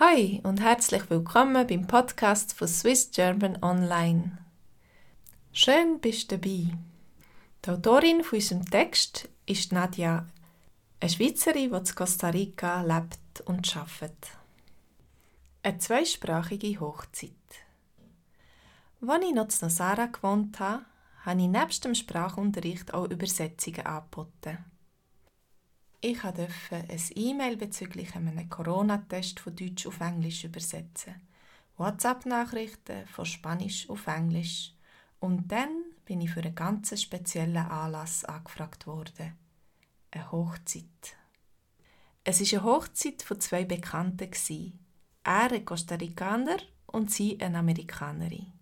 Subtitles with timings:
[0.00, 4.38] Hi und herzlich willkommen beim Podcast von Swiss German Online.
[5.52, 6.76] Schön bist du dabei.
[7.64, 10.26] Die Autorin von unserem Text ist Nadja,
[10.98, 14.32] eine Schweizerin, die in Costa Rica lebt und arbeitet.
[15.62, 17.30] Eine zweisprachige Hochzeit.
[19.00, 20.84] Als ich noch in Nosara gewohnt habe,
[21.24, 24.58] habe ich nebst dem Sprachunterricht auch Übersetzungen angeboten.
[26.06, 31.14] Ich durfte ein E-Mail bezüglich einem Corona-Test von Deutsch auf Englisch übersetzen,
[31.78, 34.74] WhatsApp-Nachrichten von Spanisch auf Englisch
[35.18, 35.70] und dann
[36.04, 39.32] bin ich für einen ganz speziellen Anlass angefragt worden.
[40.10, 41.16] Eine Hochzeit.
[42.22, 44.28] Es war eine Hochzeit von zwei Bekannten.
[45.22, 48.52] Er ein Costa Ricaner und sie eine Amerikanerin.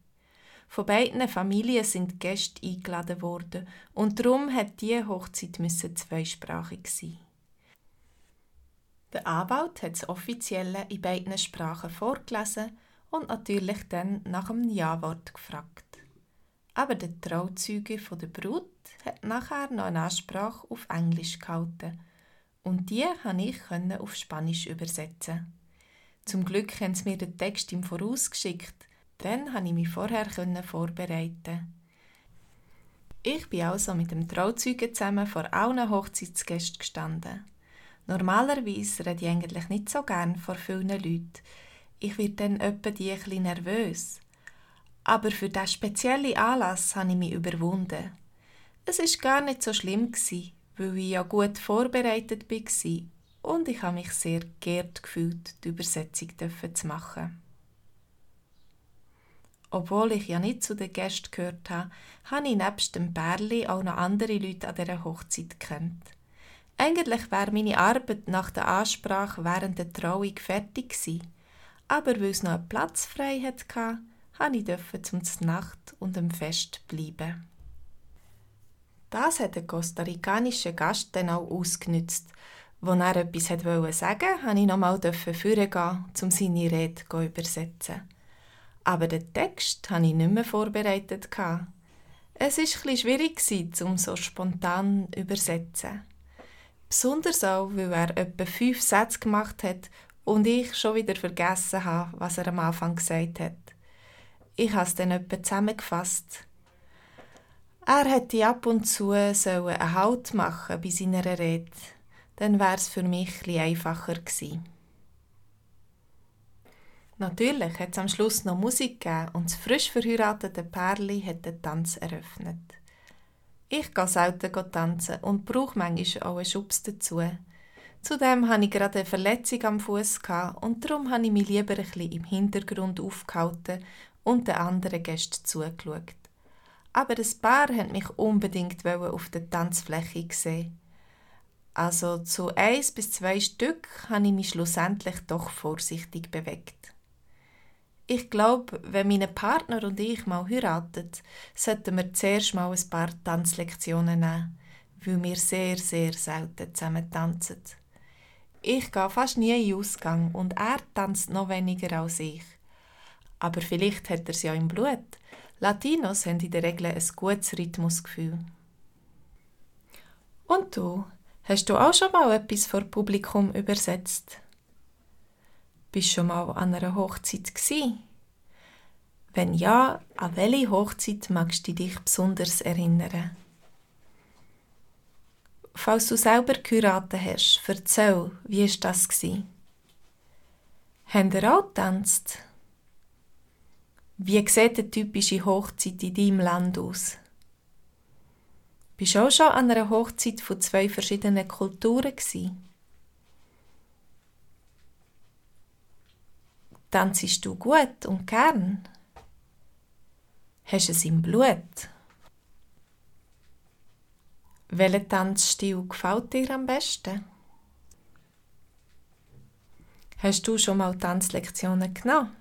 [0.69, 5.59] Von beiden Familien sind Gäste eingeladen worden und darum hat diese Hochzeit
[5.99, 7.19] zweisprachig sein.
[9.12, 12.79] Der Anwalt hat das Offizielle in beiden Sprachen vorgelesen
[13.11, 15.99] und natürlich dann nach dem Ja-Wort gefragt.
[16.74, 18.71] Aber der Trauzeuge von der Brut
[19.05, 22.01] hat nachher noch eine Ansprache auf Englisch gehalten
[22.63, 25.52] und die konnte ich auf Spanisch übersetzen.
[26.24, 28.87] Zum Glück haben sie mir den Text im Voraus geschickt,
[29.18, 30.27] dann konnte ich mich vorher
[30.63, 31.74] vorbereiten.
[33.23, 37.45] Ich bin also mit dem Trauzeugen zusammen vor allen Hochzeitsgästen gestanden.
[38.07, 41.33] Normalerweise rede ich eigentlich nicht so gern vor vielen Leuten.
[41.99, 44.21] Ich werde dann etwa die ein nervös.
[45.05, 48.13] Aber für diesen speziellen Anlass habe ich mich überwunden.
[48.85, 50.13] Es war gar nicht so schlimm,
[50.77, 53.03] weil ich ja gut vorbereitet war
[53.43, 56.30] und ich habe mich sehr geehrt gefühlt, die Übersetzung
[56.75, 57.41] zu machen.
[59.71, 61.91] Obwohl ich ja nicht zu den Gästen gehört habe,
[62.25, 66.03] habe ich nebst dem Bärli auch noch andere Leute an dieser Hochzeit kennt.
[66.84, 71.22] Eigentlich wäre meine Arbeit nach der Ansprache während der Trauung fertig gewesen,
[71.87, 74.00] aber weil es noch einen Platz frei hatte,
[74.37, 77.47] durfte ich zum Nacht und dem Fest bleiben.
[79.11, 82.27] Das hat der kostarikanische Gast dann auch ausgenützt.
[82.81, 88.09] Als er etwas wollte sagen, durfte ich nochmal vorgehen, um seine Rede zu übersetzen.
[88.83, 91.29] Aber den Text hatte ich nicht mehr vorbereitet.
[91.31, 91.67] Es war
[92.35, 96.12] etwas schwierig, um so spontan zu übersetzen.
[96.93, 99.89] Besonders auch, weil er etwa fünf Sätze gemacht hat
[100.25, 103.57] und ich schon wieder vergessen habe, was er am Anfang gesagt hat.
[104.57, 106.47] Ich habe es dann etwa zusammengefasst.
[107.87, 111.71] Er hätte ab und zu einen Halt machen bei seiner Rede.
[112.37, 114.69] Dann wäre es für mich etwas einfacher gewesen.
[117.17, 121.63] Natürlich hat es am Schluss noch Musik gegeben und das frisch verheiratete Pärli hat den
[121.63, 122.81] Tanz eröffnet.
[123.75, 127.22] Ich gehe selten tanzen und brauche manchmal auch einen Schubs dazu.
[128.03, 130.19] Zudem hatte ich gerade eine Verletzung am Fuß
[130.60, 133.82] und darum habe ich mich lieber ein bisschen im Hintergrund aufgehalten
[134.25, 136.12] und den anderen Gästen zugeschaut.
[136.93, 140.78] Aber das Paar hat mich unbedingt auf der Tanzfläche gesehen.
[141.72, 146.93] Also zu eins bis zwei Stück habe ich mich schlussendlich doch vorsichtig bewegt.
[148.07, 151.11] Ich glaube, wenn mein Partner und ich mal heiraten,
[151.55, 154.59] sollten wir zuerst mal ein paar Tanzlektionen nehmen,
[155.05, 157.62] weil wir sehr, sehr selten zusammen tanzen.
[158.61, 162.45] Ich gehe fast nie in den Ausgang und er tanzt noch weniger als ich.
[163.39, 164.99] Aber vielleicht hat er es ja im Blut.
[165.59, 168.39] Latinos haben in der Regel ein gutes Rhythmusgefühl.
[170.47, 171.05] Und du?
[171.45, 174.42] Hast du auch schon mal etwas vor Publikum übersetzt?
[175.93, 177.93] Bist du schon mal an einer Hochzeit gsi?
[179.35, 183.37] Wenn ja, an welche Hochzeit magst du dich besonders erinnern?
[185.75, 189.09] Falls du selber geheiratet hast, erzähl, wie war das?
[191.07, 192.39] Habt ihr auch getanzt?
[194.17, 197.19] Wie sieht eine typische Hochzeit in deinem Land aus?
[198.97, 202.72] Bist du auch schon an einer Hochzeit von zwei verschiedenen Kulturen gewesen?
[206.93, 208.87] Tanzest du gut und gern?
[210.65, 211.89] Hast es im Blut?
[214.69, 217.25] Welcher Tanzstil gefällt dir am besten?
[220.19, 222.37] Hast du schon mal Tanzlektionen genommen?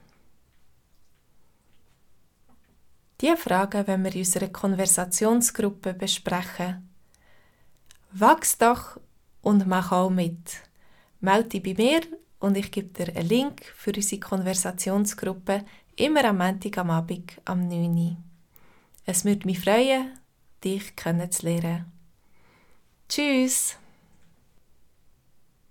[3.22, 6.90] Diese Fragen wenn wir in unserer Konversationsgruppe besprechen.
[8.12, 9.00] Wachs doch
[9.42, 10.62] und mach auch mit.
[11.22, 12.02] Melde dich bei mir
[12.42, 15.64] und ich gebe dir einen Link für unsere Konversationsgruppe
[15.96, 18.18] immer am Montag am Abend am 9 Uhr.
[19.06, 20.20] Es würde mich freuen,
[20.64, 21.86] dich kennenzulernen.
[23.08, 23.78] Tschüss!